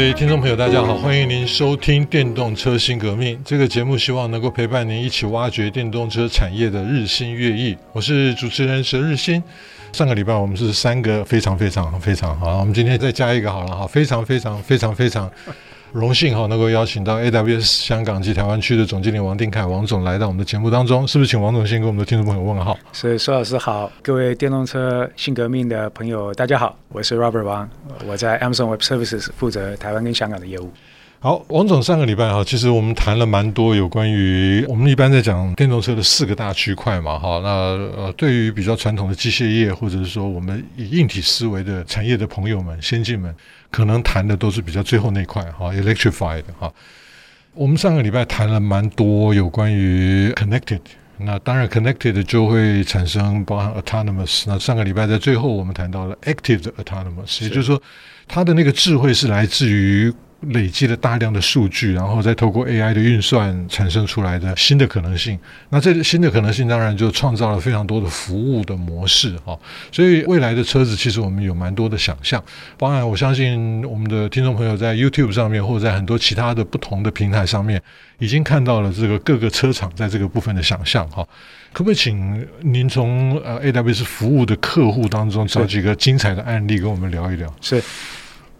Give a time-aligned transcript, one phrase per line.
[0.00, 7.76] 位听众朋友，大家好，欢迎您收听《电动车新革命》这个节目，希望能够陪伴您一起挖掘电动车产业的日新月异。
[7.92, 9.42] 我是主持人佘日新。
[9.92, 15.30] 上个礼拜我们是三个非常非常非常好，我们今天再加一个好了哈，非常非常非常非常。
[15.92, 22.78] 荣幸哈，能够邀请到 AWS 香港及台湾区的总经理王定凯王总来到我们的节目当中，是不是请王总先跟我们的听众朋友问个好？
[22.92, 27.68] 是，苏老师好，各位电动车新革命的朋友大家好，我是 Robert 王，
[28.06, 30.70] 我在 Amazon Web Services 负责台湾跟香港的业务。
[31.18, 37.40] 好，王总上个礼拜哈，其实我们谈了蛮多有关于我们一般在讲电动车的四个大区块嘛哈。
[37.42, 37.48] 那
[37.96, 43.34] 呃，对于比较传统的机械业或者是说我们以硬体思维的产业的朋友们、先进们，
[43.70, 46.72] 可能谈的都是比较最后那块哈，electrified 哈。
[47.54, 50.80] 我们上个礼拜谈了蛮多有关于 connected，
[51.18, 54.44] 那当然 connected 就会产生包含 autonomous。
[54.46, 57.80] 那上个礼拜在最后我们谈到了 active autonomous，也就是说
[58.28, 60.12] 它的那个智慧是来自于。
[60.48, 65.38] 累积了大量的数据，然后再透过 AI 的运算产生出来的新的可能性。
[65.68, 69.58] 那这新的可能性当然就创造了非常多的服务的模式哈。
[69.92, 72.42] 所以未来的车子其实我们有蛮多的想象。
[72.78, 77.80] 当然，我相信我们的听众朋友在 YouTube 上面或者在很多其他的不同的平台上面
[78.18, 81.26] 已经看到了这个各个车厂在这个部分的想象哈。
[81.72, 87.54] 可不可以请您从呃 AWS 服务的客户当中找几个精彩的案例跟我们聊一聊？
[87.60, 87.82] 是。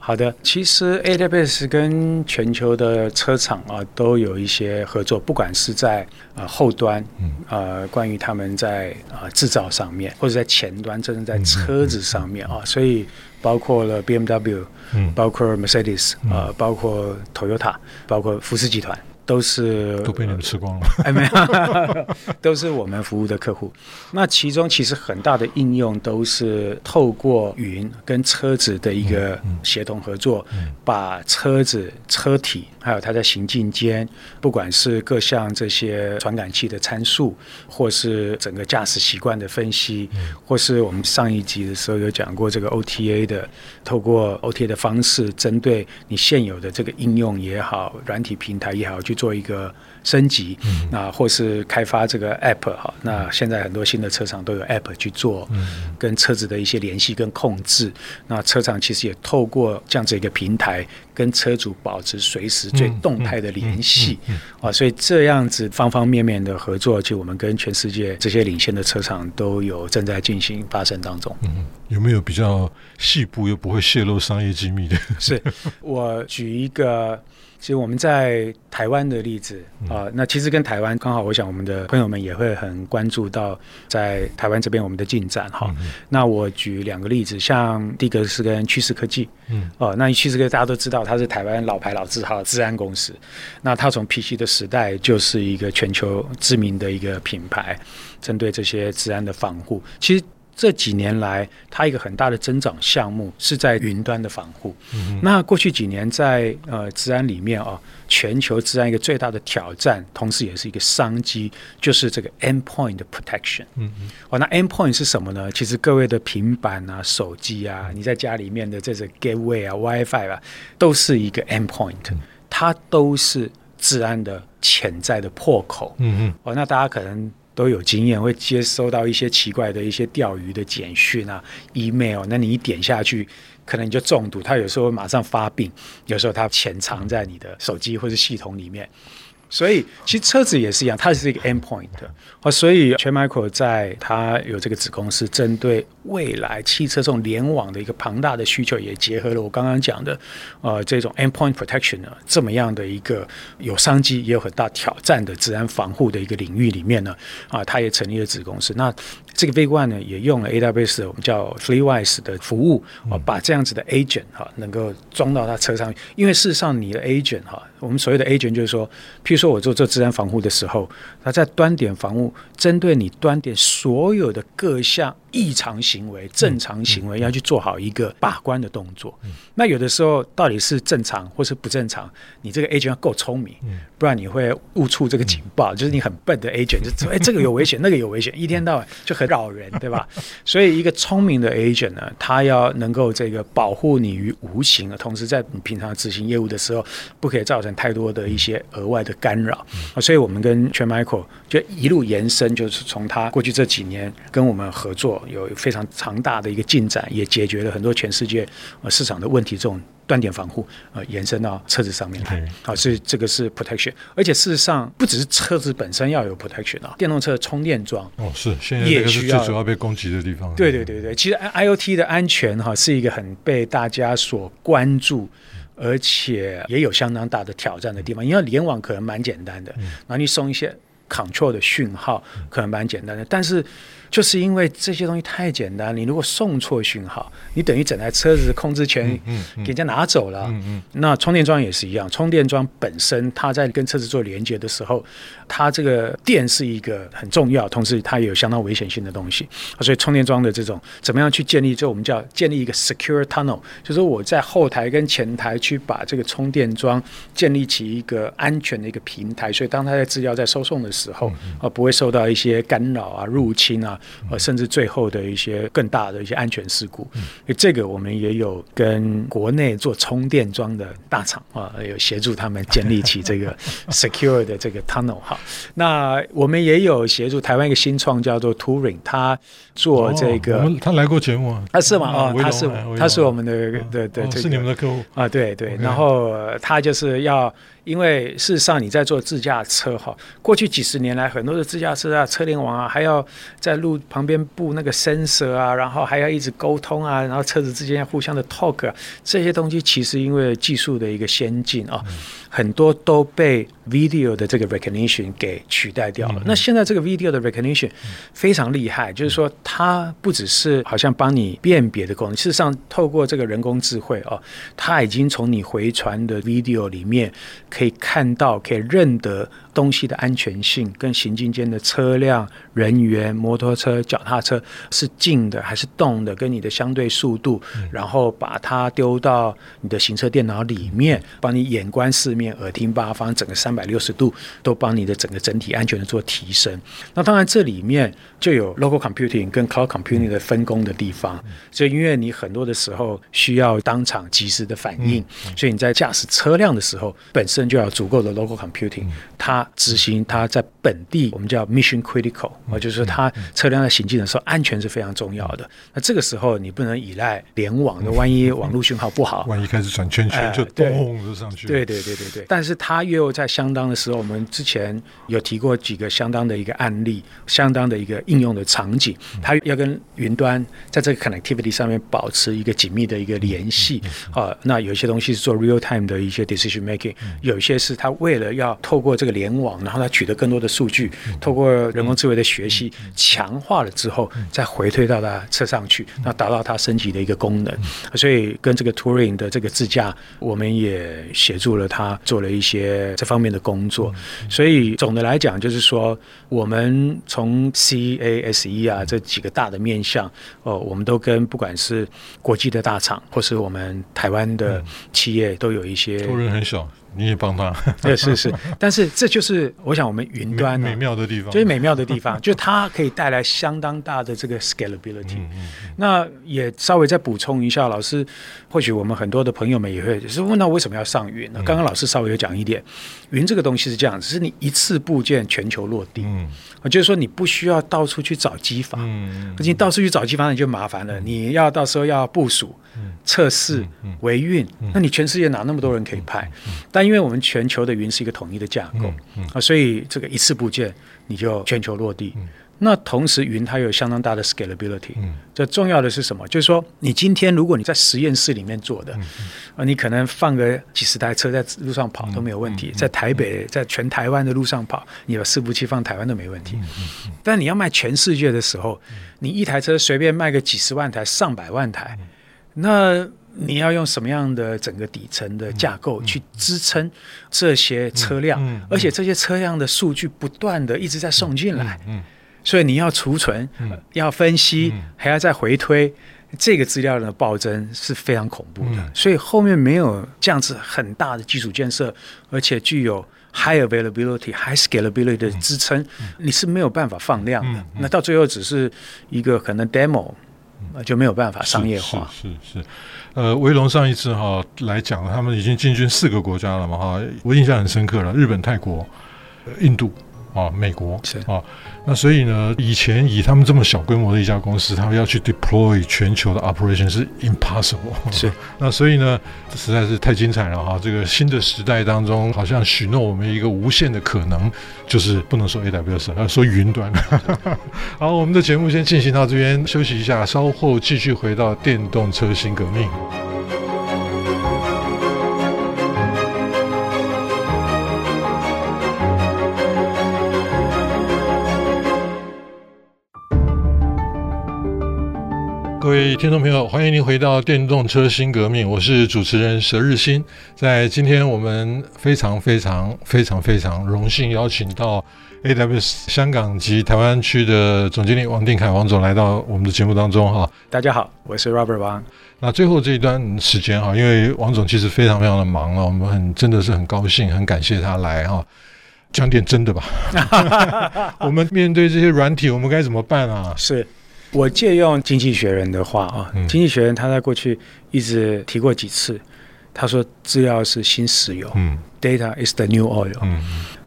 [0.02, 7.04] 好的，其实 AWS 跟全球的车厂啊都有一些合作，不管是在呃后端，
[7.50, 13.06] 呃关于他们在呃制造上面，或者在前端，真正在车子上面啊，所以
[13.42, 14.64] 包括了 BMW，
[15.14, 17.74] 包括 Mercedes，呃，包括 Toyota，
[18.08, 18.98] 包括福斯集团。
[19.30, 22.06] 都是都被你们吃光了， 哎，没有，
[22.42, 23.72] 都是我们服务的客户。
[24.10, 30.44] 那其中其实很大的应用都是透过云跟车子的一个协同合作，
[30.84, 34.08] 把车子车体还有它在行进间，
[34.40, 37.36] 不管是各项这些传感器的参数，
[37.68, 40.10] 或是整个驾驶习惯的分析，
[40.44, 43.48] 或是我们上一集的时候有讲过这个 OTA 的，
[43.84, 49.14] 透过 OTA 的方式，针对你现有的这个应用也好，软体平台也好，去。
[49.20, 49.70] 做一个
[50.02, 50.58] 升级，
[50.90, 55.48] 那或是开发这个 app 哈，那现在很多新的车厂都有 app 去做，
[55.98, 57.92] 跟车子的一些联系跟控制。
[58.26, 64.18] 那车厂其实也透过这样子一个平台，跟车主保持随时最动态的联系
[64.60, 71.36] 啊，所以这样子方方面面的合作，就我们跟全世界这些领先的车厂都有正在进行发生当中。
[71.42, 74.96] 嗯，有没有比较细部又不会泄露商业机密的？
[75.18, 75.42] 是
[75.80, 77.22] 我举一个。
[77.60, 85.72] 其实我们在台湾的例子啊，那其实跟台湾刚好，我想我们的朋友们也会很关注到在台湾这边我们的进展哈。
[86.08, 93.14] 那我举两个例子，像第一个是跟趋势科技，嗯，哦，那趋势科技大家都知道，它是台湾老牌老字号的资安公司，
[93.60, 97.78] 那它从 PC 的时代就是一个全球知名的一个品牌，
[98.22, 100.24] 针对这些治安的防护，其实。
[100.54, 104.76] 这几年来，它一个很大的增长项目是在云端的防护。
[104.92, 111.50] 嗯、那过去几年在呃治安里面啊、哦，全球治安一个最大的挑战，同时也是一个商机，
[111.80, 113.64] 就是这个 endpoint 的 protection。
[113.76, 114.10] 嗯嗯。
[114.28, 115.50] 哦，那 endpoint 是什么呢？
[115.52, 120.42] 其实各位的平板啊、手机啊，你在家里面的这个 gateway 啊、WiFi 啊，
[120.76, 121.94] 都是一个 endpoint，
[122.50, 125.96] 它都是治安的潜在的破口。
[125.98, 126.34] 嗯嗯。
[126.42, 127.32] 哦，那大家可能。
[127.60, 131.44] 都有经验，会接收到一些奇怪的一些钓鱼的简讯啊、
[131.74, 133.28] email，那你一点下去，
[133.66, 134.40] 可能你就中毒。
[134.40, 135.70] 他有时候马上发病，
[136.06, 138.88] 有时候他潜藏在你的手机或者系统里面。
[139.50, 141.88] 所以，其实车子也是一样，它是一个 endpoint。
[142.42, 150.18] 哦，所以全 Micro 在它有这个子公司，针对未来汽车这种联网的一个庞大的需求，也结合了我刚刚讲的，
[150.60, 153.26] 呃，这种 endpoint protection 呢，这么样的一个
[153.58, 157.14] 有商机也有很大挑战的资安防护的一个领域里面呢，
[157.48, 158.72] 啊，它也成立了子公司。
[158.76, 158.94] 那
[159.34, 167.60] 这个 V1 呢，也用了 AWS 我们叫 free wise 的服务，啊，把这样子的 agent 哈，能够装到它车上，因为事实上你的 agent 哈。
[167.80, 168.86] 我们所谓的 agent 就是说，
[169.24, 170.88] 譬如说我做这治安防护的时候，
[171.22, 179.18] 他在端点防护，针对你端点所有的各项异常行为、正常行为，要去做好一个把关的动作。
[179.54, 182.08] 那有的时候到底是正常或是不正常，
[182.42, 183.54] 你这个 agent 要够聪明，
[183.98, 190.06] 不然你会误触这个警报，就是你很笨的 agent 就说， 哎，这个有危险，那个有危险，一天到晚就很扰人， 对吧？
[190.44, 196.84] 所以一个聪明的 agent 呢，他要能够这个保护你于无形，同时在你平常执行业务的时候，
[197.20, 199.66] 不可以造成太多的一些额外的干扰。
[199.94, 208.46] 啊，所以我们跟 Trend Micro 就一路延伸，就是从他过去这几年跟我们合作，有非常长大的一个进展，也解决了很多全世界
[208.82, 209.56] 呃市场的问题。
[209.56, 213.92] 这种断点防护呃延伸到车子上面来，好，所以这个是 protection。
[214.14, 220.52] 而且事实上，不只是车子本身要有 protection 啊，电动车的充电桩哦是现在也是最主要被攻击的地方。
[220.54, 225.28] 对对对对，其实 IoT 的安全哈是一个很被大家所关注，
[225.80, 228.24] 而且也有相当大的挑战的地方。
[228.24, 230.74] 因为联网可能蛮简单的，然后你送一些
[231.10, 233.62] control 的讯号可能蛮简单的，但是。
[234.10, 239.08] 就是因为这些东西太简单，你如果送错讯号，你等于整台车子的控制权
[239.58, 240.46] 给人家拿走了。
[240.48, 240.82] 嗯嗯。
[240.94, 245.04] 那充电桩也是一样，充电桩本身它在跟车子做连接的时候，
[245.46, 249.48] 它这个电是一个很重要，同时它也有相当危险性的东西。
[249.78, 257.00] 所以充电桩的这种怎么样去建立，就我们叫建立一个 secure tunnel，就是我在后台跟前台去把这个充电桩
[257.32, 260.99] 建立起一个安全的一个平台，所以当它在资料在收送的时候，
[261.60, 263.98] 啊不会受到一些干扰啊、入侵啊。
[264.30, 267.06] 呃，甚至最后的一些更大的一些安全事故，
[267.56, 273.56] 这个我们也有跟国内做充电桩的大厂啊，有协助他们建立起这个
[273.90, 275.38] secure 的这个 tunnel 哈。
[275.74, 279.38] 那我们也有协助台湾一个新创叫做 Turing，他
[279.74, 282.08] 做这个，哦、他来过节目啊，他是吗？
[282.08, 287.52] 啊，他是他是我们的的的这个是你们的客户啊，对对，然后他就是要。
[287.84, 293.26] 因为事实上，你在做自驾车哈，过去几十年来，很多的自驾车啊、车联网啊，还要
[293.58, 298.94] 在路旁边布那个 sensor 啊，然后还要一直沟通啊，然后车子之间要互相的 talk 啊，
[299.24, 302.04] 这些东西其实因为技术的一个先进啊，
[302.48, 306.42] 很多都被 video 的这个 recognition 给取代掉了。
[306.44, 307.90] 那现在这个 video 的 recognition
[308.34, 314.38] 非常厉害，就是说它不只是好像帮你辨别的功能，事实上透过这个人工智慧啊，
[314.76, 317.32] 它已经从你回传的 video 里面。
[317.70, 319.48] 可以看到，可以认得。
[319.72, 334.32] 东西的安全性跟行进间的车辆、人员、摩托车、脚踏车是静的还是动的，跟你的相对速度，然后把它丢到你的行车电脑里面，帮你眼观四面、耳听八方，整个三百六十度
[334.62, 336.80] 都帮你的整个整体安全的做提升。
[337.14, 345.24] 那当然这里面就有 local computing 跟 cloud computing 的分工的地方，所以因为你很多的时候需要当场及时的反应，
[345.56, 349.06] 所以你在驾驶车辆的时候本身就要足够的 local computing，
[349.38, 349.59] 它。
[349.76, 355.68] 执行它在本地，我们叫 mission critical，啊，就是说它车辆在行进的时候，安全是非常重要的。
[355.94, 361.66] 那这个时候你不能依赖联网的，万一网络讯号不好，万一开始转圈圈就咚就上去。
[361.66, 362.44] 对对对对对。
[362.48, 374.02] 但是它又在相当的时候，我们之前有提过几个相当的一个案例，相当的一个应用的场景，它要跟云端在这个 connectivity 上面保持一个紧密的一个联系
[374.32, 374.56] 啊。
[374.62, 381.10] 那有一些东西是做 real time 的一些 decision making，有一些是它为了要透过这个联网，然后它取得更多的数据，
[381.40, 387.76] 透过人工智慧的学习强化了之后，再回推到它车上去，那达到它升级的一个功能。
[388.14, 394.12] 所以跟这个 Touring 的这个自驾，我们也协助了他做了一些这方面的工作。
[394.48, 396.18] 所以总的来讲，就是说
[396.48, 400.30] 我们从 C A S E 啊这几个大的面向
[400.62, 402.06] 哦，我们都跟不管是
[402.42, 404.82] 国际的大厂，或是我们台湾的
[405.12, 406.18] 企业，都有一些。
[406.18, 406.88] Turing 很小。
[407.16, 415.38] 你也帮他， 对，是是，但是这就是我想我们云端美妙的地方，就是美妙的地方， 就是它可以带来相当大的这个 scalability。
[415.96, 418.24] 那也稍微再补充一下，老师，
[418.68, 421.52] 或许我们很多的朋友们也会是问到为什么要上云？
[421.52, 421.60] 呢？
[421.64, 422.82] 刚刚老师稍微有讲一点，
[423.30, 426.48] 云这个东西是这样，只是你一次部件全球落地，嗯，
[426.90, 432.74] 就是说你不需要到处去找机房，嗯，可是你到处去找机房你就麻烦了，你要到时候要部署。
[433.24, 433.86] 测试、
[434.20, 436.50] 维运，那你全世界哪那么多人可以派？
[436.90, 439.12] 但因为我们全球的云是一个统一的架构
[439.54, 440.94] 啊，所以这个一次部件
[441.26, 442.34] 你就全球落地。
[442.82, 445.10] 那同时云它有相当大的 scalability。
[445.52, 446.48] 这重要的是什么？
[446.48, 449.12] 就是说你今天如果你在实验室里面做的，
[449.76, 452.90] 啊，你可能放个几十台车在路上跑都没有问题。
[452.96, 456.78] 在台北，在全台湾的路上跑，你把伺服器放台湾都没问题。
[457.42, 458.98] 但你要卖全世界的时候，
[459.40, 462.18] 你一台车随便卖个几十万台、上百万台。
[462.80, 467.10] 那你要用什么样的整个底层的架构去支撑
[467.50, 468.62] 这些车辆？
[468.62, 472.00] 嗯嗯嗯、而且这些车辆的数据不断的一直在送进来，
[472.62, 476.12] 所以你要储存、嗯、要分析，嗯、还要再回推，
[476.58, 478.98] 这个资料的暴增是非常恐怖的。
[478.98, 482.14] 嗯、所以后面没有这样子很大的基础建设，
[482.50, 483.22] 而且具有
[483.52, 486.02] high availability、high scalability 的支撑，
[486.38, 487.84] 你是没有办法放量的。
[487.98, 488.90] 那到最后只是
[489.28, 490.32] 一个可能 demo。
[491.04, 492.28] 就没有办法商业化。
[492.32, 492.84] 是是，是，
[493.34, 499.06] 呃，威龙上一次哈来讲，他们已经进军四个国家了嘛哈，我印象很深刻了，日本、泰国、
[499.80, 500.12] 印度。
[500.54, 501.62] 啊，美国是啊，
[502.04, 508.14] 那所以呢，以前以他们这么小规模的一家公司，他们要去 deploy 全球的 operation 是 impossible。
[508.30, 509.38] 是， 那所以呢，
[509.70, 510.98] 这实在是太精彩了哈！
[511.00, 514.70] 这个新的时代当中，好像许诺我们一个无限的可能，
[515.06, 517.12] 就是不能说 AWS，要说云端。
[518.18, 523.08] 好，我们的节目先进行到这边，休息一下，稍后继续回到电动车新革命。
[536.10, 540.44] 各位听众朋友，欢迎您回到电动车新革命，我是主持人佘日新。
[540.74, 545.24] 在今天，我们非常非常非常非常荣幸邀请到
[545.62, 550.68] AWS 香港及台湾区的总经理王定凯王总来到我们的节目当中哈。
[550.90, 552.20] 大家好，我是 Robert 王。
[552.58, 558.66] 那最后这一段时间哈，因为王总其实非常非常的忙了，我们很真的是很高兴，很感谢他来哈。
[559.32, 560.02] 讲点真的吧，
[561.38, 563.72] 我们面对这些软体，我们该怎么办啊？
[563.76, 564.04] 是。
[564.52, 567.78] 我借用《经济学人》的话啊，嗯，《经济学人》他在过去
[568.10, 569.40] 一直提过几次，
[569.94, 573.38] 他说资料是新石油，嗯，Data is the new oil。
[573.42, 573.62] 嗯，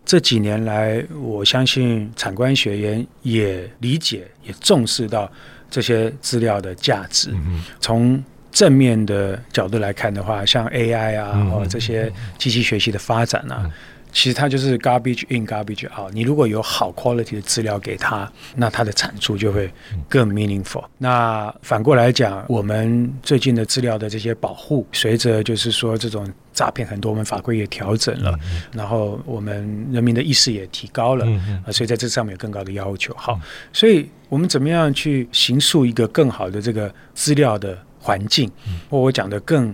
[0.06, 5.32] 这几年来，我相信产官学研也理解、也重视到
[5.72, 7.30] 这些资料的价值。
[7.34, 8.22] 嗯，从
[8.52, 13.72] 正面的角度来看的话，像 AI 啊，或者这些机器学习的发展啊。
[14.14, 16.14] 其实它就是 garbage in garbage out。
[16.14, 19.70] 你如果有好 quality 的资料给他，那它的产出就会
[20.08, 20.86] 更 meaningful。
[20.98, 28.38] 那反过来讲，我们最近的资料的这些保护，随着就是说这种诈骗很多，我们法规也调整了，
[28.72, 31.26] 然后我们人民的意识也提高了，
[31.66, 33.14] 啊，所以在这上面有更高的要求。
[33.18, 33.40] 好，
[33.74, 38.50] 所以我们怎么样去形塑一个更好的这个资料的环境？
[38.90, 39.74] 或我讲的更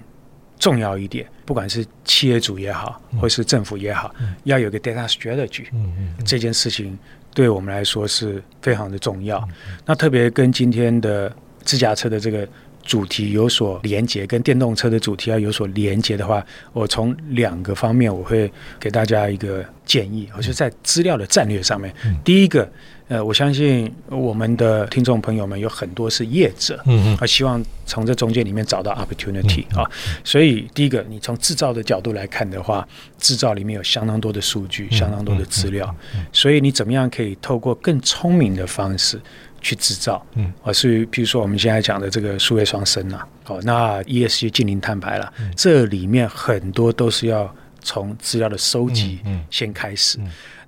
[0.59, 6.99] 重要一点，不管是企业主也好，或是政府也好，嗯、要有个 data strategy，嗯嗯嗯、这件事情
[7.33, 9.39] 对我们来说是非常的重要。
[9.49, 12.47] 嗯、那特别跟今天的自驾车的这个
[12.83, 22.69] 主题有所连接，跟电动车的主题要有所连接的话，我从两个方面我会给大家一个建议，我就在资料的战略上面，嗯、第一个。
[23.09, 29.83] 呃，我相信我们的听众朋友们有很多是业者，嗯嗯，希望从这中间里面找到 opportunity 啊，
[30.23, 32.87] 所以第一个，你从制造的角度来看的话，
[33.17, 35.93] 制造里面有相当多的数据，相当多的资料，
[36.31, 39.19] 所以你怎么样可以透过更聪明的方式
[39.59, 49.19] 去制造，嗯，啊，所以譬如说我们现在讲的这个数位双生啊，好，那 ESG 近零碳排了，这里面很多都是要从资料的收集
[49.49, 50.19] 先开始。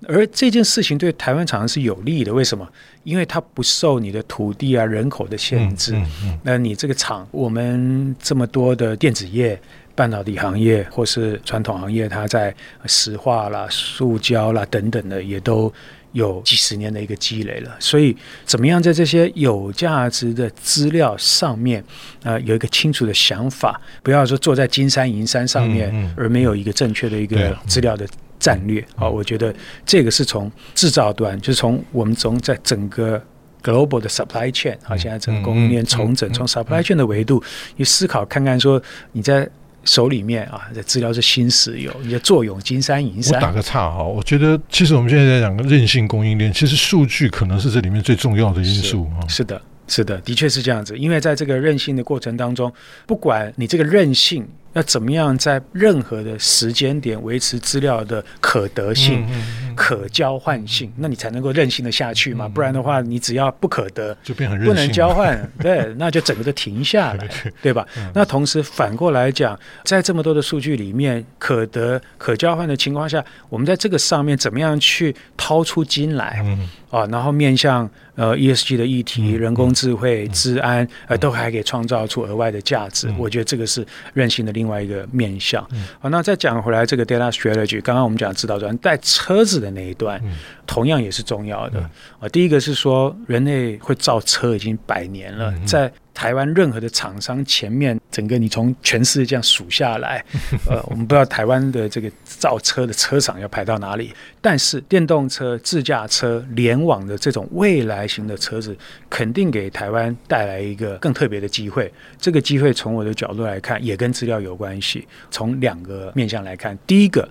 [0.08, 2.68] 而这件事情对台湾厂商是有利的，为什么？
[3.04, 5.94] 因为它不受你的土地啊、人口的限制。
[5.96, 9.60] 嗯嗯嗯、那你这个厂，我们这么多的电子业、
[9.94, 12.54] 半导体行业或是传统行业，它在
[12.86, 15.72] 石化啦、塑胶啦等等的，也都
[16.12, 17.76] 有几十年的一个积累了。
[17.80, 18.16] 所以，
[18.46, 21.84] 怎么样在这些有价值的资料上面，
[22.24, 28.08] 呃，有一个清楚的想法，不要说坐在金山银山上面，嗯嗯、而没有一个正确的一个资料的。
[28.42, 29.54] 战略啊，我觉得
[29.86, 33.24] 这个是从制造端，就是从我们从在整个
[33.62, 37.40] global 的 supply chain 啊，现在整个供应链重整，从 supply chain 的维度
[37.78, 39.48] 去思考，看看说你在
[39.84, 43.40] 手里面啊，这资料是新石油，你的作用金山银山。
[43.40, 49.28] 我打个岔哈，我觉得其实我们现在在讲个韧性供应链，其实数据可能是这里面最重要的因素啊。
[49.28, 52.72] 是的，是的，的确是这样子，因为在这个韧性的过程当中，
[53.06, 54.48] 不管你这个韧性。
[54.74, 62.46] 要怎么样在任何的时间点维持资料的可得性、嗯嗯嗯、可交换性，那你才能够任性的下去嘛？
[62.48, 67.28] 嗯、不然的话，你只要不可得，就变很韧性，不能交换， 对，那就整个都停下来，
[67.62, 67.86] 对吧？
[67.98, 76.42] 嗯、那同时反过来讲，在这么多的数据里面，可得、可交换的情况下，我们在这个上面怎么样去掏出金来？
[76.46, 76.70] 嗯。
[76.92, 83.10] 啊，然后面向呃 ESG 的议题、人工智慧、治安，呃，都还可以创造出额外的价值。
[83.18, 85.68] 我觉得这个是任性的另外一个面向。
[86.00, 90.22] 好，那再讲回来，这个 data strategy，刚刚我们讲指导端，带车子的那一段，
[90.68, 91.80] 同样也是重要的。
[92.20, 100.24] 啊，第一个是说，人类会造车已经百年了，在台湾任何的厂商前面，整个你从全世界这样数下来，
[100.70, 104.14] 呃，我们不知道台湾的这个造车的车厂要排到哪里。
[104.42, 108.76] 但是电动车、自驾车、联网的这种未来型的车子，
[109.10, 111.92] 肯定给台湾带来一个更特别的机会。
[112.20, 115.08] 这个机会从我的角度来看，也跟资料有关系。
[115.30, 117.28] 从两个面向来看，第一个。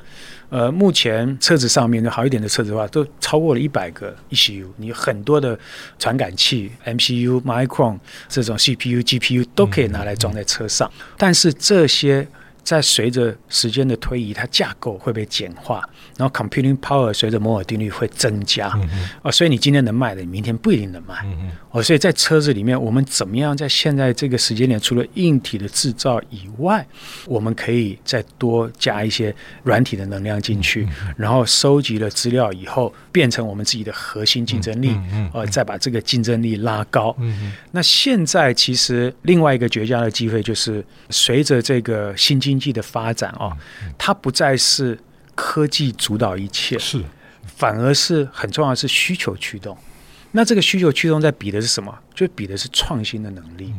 [0.50, 5.58] 呃，目前车子上面的好一点的车子的话，都超过了一百个 ECU，你很多的
[5.98, 12.28] 传感器、MCU、Micron 这种 CPU、GPU 都可以拿来装在车上，但是这些。
[12.62, 15.82] 在随着时间的推移，它架构会被简化，
[16.16, 26.86] 然后 computing power 随着摩尔定律会增加，嗯嗯哦，所以你今天能卖的，你明天不一定能卖，嗯嗯哦，所以在车子里面，我们怎么样在现在这个时间点，除了硬体的制造以外，
[27.26, 37.14] 我们可以再多加一些软体的能量进去，然后收集了资料以后，变成我们自己的核心竞争力，嗯嗯嗯哦，再把这个竞争力拉高。
[37.18, 43.56] 嗯嗯那现在其实另外一个绝佳的机会就是随着这个新经济的发展哦，
[43.98, 44.98] 它不再是
[45.34, 47.04] 科技主导一切，是，
[47.44, 49.76] 反而是很重要的是需求驱动。
[50.32, 51.96] 那这个需求驱动在比的是什么？
[52.14, 53.72] 就比的是创新的能力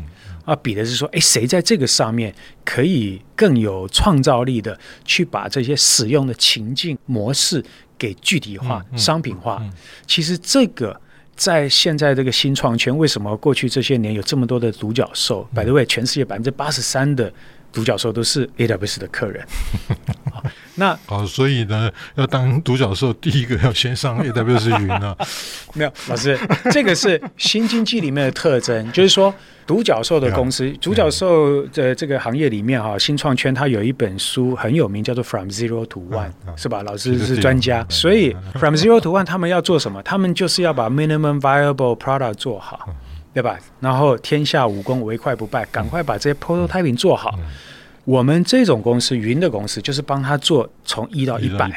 [0.46, 2.34] 啊，比的是说，哎，谁在这个上面
[2.66, 7.64] 可以更有创造力的去把这些使用的情境模式
[7.98, 9.64] 给具体化、商品化。
[10.06, 11.00] 其实这个。
[11.34, 17.34] 在现在这个新创圈，为什么过去这些年有这么多的独角兽？By the way，全世界百分之八十三的
[17.72, 19.46] 独角兽都是 AWS 的客人。
[20.76, 25.16] 那好，所以呢，要当独角兽，第一个要先上 AWS 云啊？
[25.74, 26.40] 没有，老师，
[26.72, 29.34] 这个是新经济里面的特征， 就是说
[29.68, 36.82] 独角兽的公司，独角兽的这个行业里面哈，新创圈它有一本书很有名，叫做 From Zero to One，是吧？
[36.84, 40.02] 老师是专家，所以 From Zero to One 他们要做什么？
[40.02, 42.90] 他们就是要把 Minimum Viable Product 做好，
[43.34, 43.58] 对吧？
[43.80, 47.38] 然后天下武功唯快不败，赶快把这些 Prototyping 做好。
[48.04, 51.72] 我们这种公司，云的公司，就是帮他做从一到一百，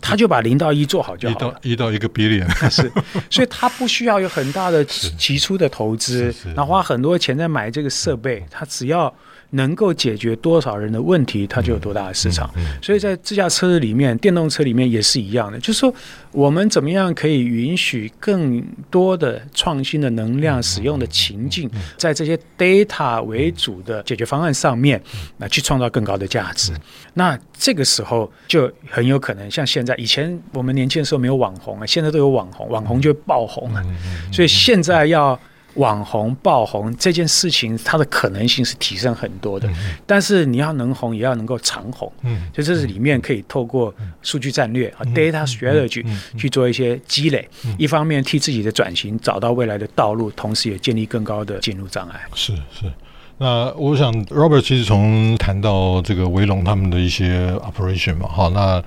[0.00, 1.60] 他就把零到一做好就好了。
[1.62, 2.90] 一到一到一个 billion 是，
[3.28, 9.12] 所以他不需要有很大的起初的投资，然后花很多钱在买这个设备，他只要。
[9.50, 12.50] 能够解决多少人的问题，它就有多大的市场。
[12.82, 15.94] 所以在自驾车里面，电动车里面也是一样的，就是说
[16.32, 18.60] 我们怎么样可以允许更
[18.90, 25.00] 多的创新的能量使用的情境，在这些 data 为主的解决方案上面，
[25.38, 26.72] 来去创造更高的价值。
[27.14, 33.84] 那这个时候就很有可能像现在，以前我们年轻的时候没有网红啊，现在都有网红，网红就爆红了。
[34.32, 35.38] 所以现在要。
[35.74, 39.68] 网红爆红这件事情，它的可能性是提升很多的。
[39.68, 39.74] 嗯、
[40.06, 42.12] 但是你要能红，也要能够长红。
[42.22, 46.04] 嗯，所以这是里面可以透过数据战略啊、嗯、，data strategy、
[46.36, 47.48] 去做一些积累。
[47.64, 52.20] 嗯、一方面替自己的转型找到未来的道路，同时也建立更高的进入障碍。
[52.34, 52.90] 是是。
[53.36, 58.80] 那我想，Robert 其实从谈到这个维龙他们的一些 operation 嘛，好，那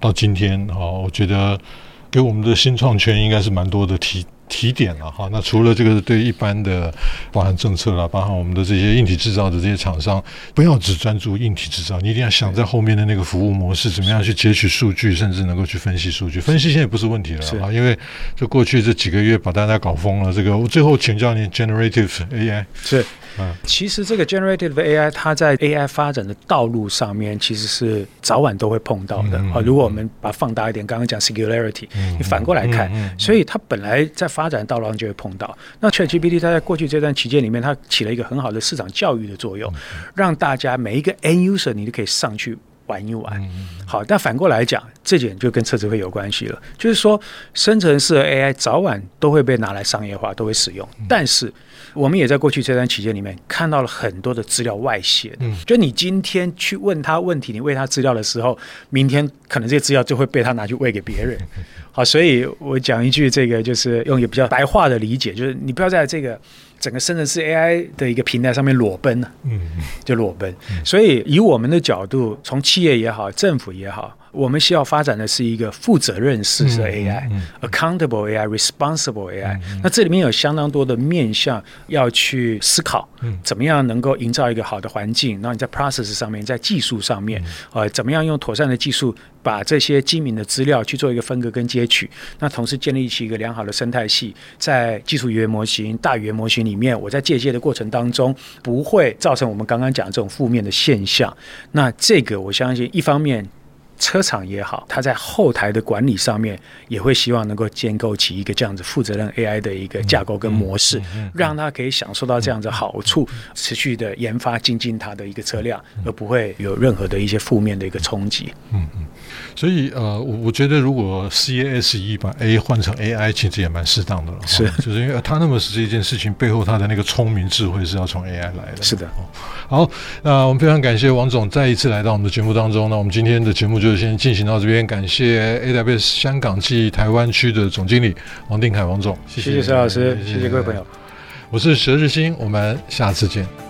[0.00, 1.58] 到今天，好，我觉得
[2.10, 4.24] 给我们的新创圈应该是蛮多的提。
[4.50, 6.92] 提点了哈，那除了这个对一般的，
[7.32, 10.22] 包含政策啦，包含我们的这些硬体制造的这些厂商，
[10.54, 16.40] 不要只专注硬体制造，你一定要想在后面的那个服务模式，怎么样去截取数据，甚至能够去分析数据。
[16.40, 17.96] 分析现在不是问题了啊，因为
[18.36, 20.32] 这过去这几个月把大家搞疯了。
[20.32, 23.06] 这个我最后请教你，Generative AI 是。
[23.38, 29.60] 嗯，其实这个 generative AI 它在 AI 发展的道路上面，其实是早晚都会碰到的啊。
[29.64, 31.88] 如果我们把它放大一点，刚刚讲 singularity，
[32.18, 35.56] 你反过来看，所以它本来在发展道路上就会碰到。
[35.78, 39.72] 那 ChatGPT 它在过去这段期间里面，它起了一个很好的市场教育的作用，
[40.14, 42.56] 让大家每一个 end user 你都可以上去
[42.90, 43.50] 玩一玩。
[43.86, 47.20] 好，但反过来讲，这点就跟车子会有关系了，就是说
[47.54, 51.52] 生成式的 AI 早晚都会被拿来商业化，都会使用，但是。
[51.92, 55.36] 我们也在过去这段期间里面看到了很多的资料外泄。
[55.40, 58.56] 嗯，就你今天去问他问题，你喂他资料的时候，
[58.90, 61.36] 明天可能这些资料就会被他拿去喂给别人。
[61.90, 66.40] 好，所以我讲一句这个，就是用一个比较白话的理解，就是你不要在这个
[66.80, 69.30] 整个生成式 AI 的一个平台上面裸奔呢。
[69.44, 69.60] 嗯，
[70.02, 70.52] 就裸奔。
[70.84, 74.16] 所以以我们的角度，从企业也好，政府也好。
[74.32, 79.58] 我们需要发展的是一个负责任式的 AI，accountable AI，responsible AI。
[79.82, 83.08] 那这里面有相当多的面向要去思考，
[83.42, 85.34] 怎么样能够营造一个好的环境？
[85.40, 92.08] 然后你在 process 上面，在技术上面，呃，怎么样用妥善的技术把这些机敏的资料去做一个分割跟截取？
[92.38, 101.36] 那同时建立起一个良好的生态系，在技术语言模型、大语言模型里面，我在借鉴的过程当中，不会造成我们刚刚讲的这种负面的现象。
[101.72, 103.44] 那这个我相信，一方面。
[104.00, 106.58] 车厂也好，它在后台的管理上面
[106.88, 111.00] 也会希望能够建构起一个这样子负责任 AI 的一个架构跟模式，
[111.32, 118.52] 让它可以享受到这样子好处，持续的研发精进它的一个车辆，而不会有任何的一些负面的一个冲击。
[118.72, 119.06] 嗯嗯。
[119.54, 124.38] 所以呃，我我觉得如果 CASE 把 A 换成 AI，其实也蛮适当的了。
[124.46, 128.82] 是，就是因为他那么实际一件事情背后，他的那个聪明智慧是要从 AI 来的。
[128.82, 129.08] 是的。
[129.68, 129.88] 好，
[130.22, 132.88] 那我们非常感谢王总再一次来到我们的节目当中。
[132.88, 138.14] 那我们今天的节目就先进行到这边，感谢 AWS 香港暨台湾区的总经理
[138.48, 140.86] 王定凯王总，谢谢石老师，谢谢各位朋友，
[141.50, 143.69] 我是佘日新，我们下次见。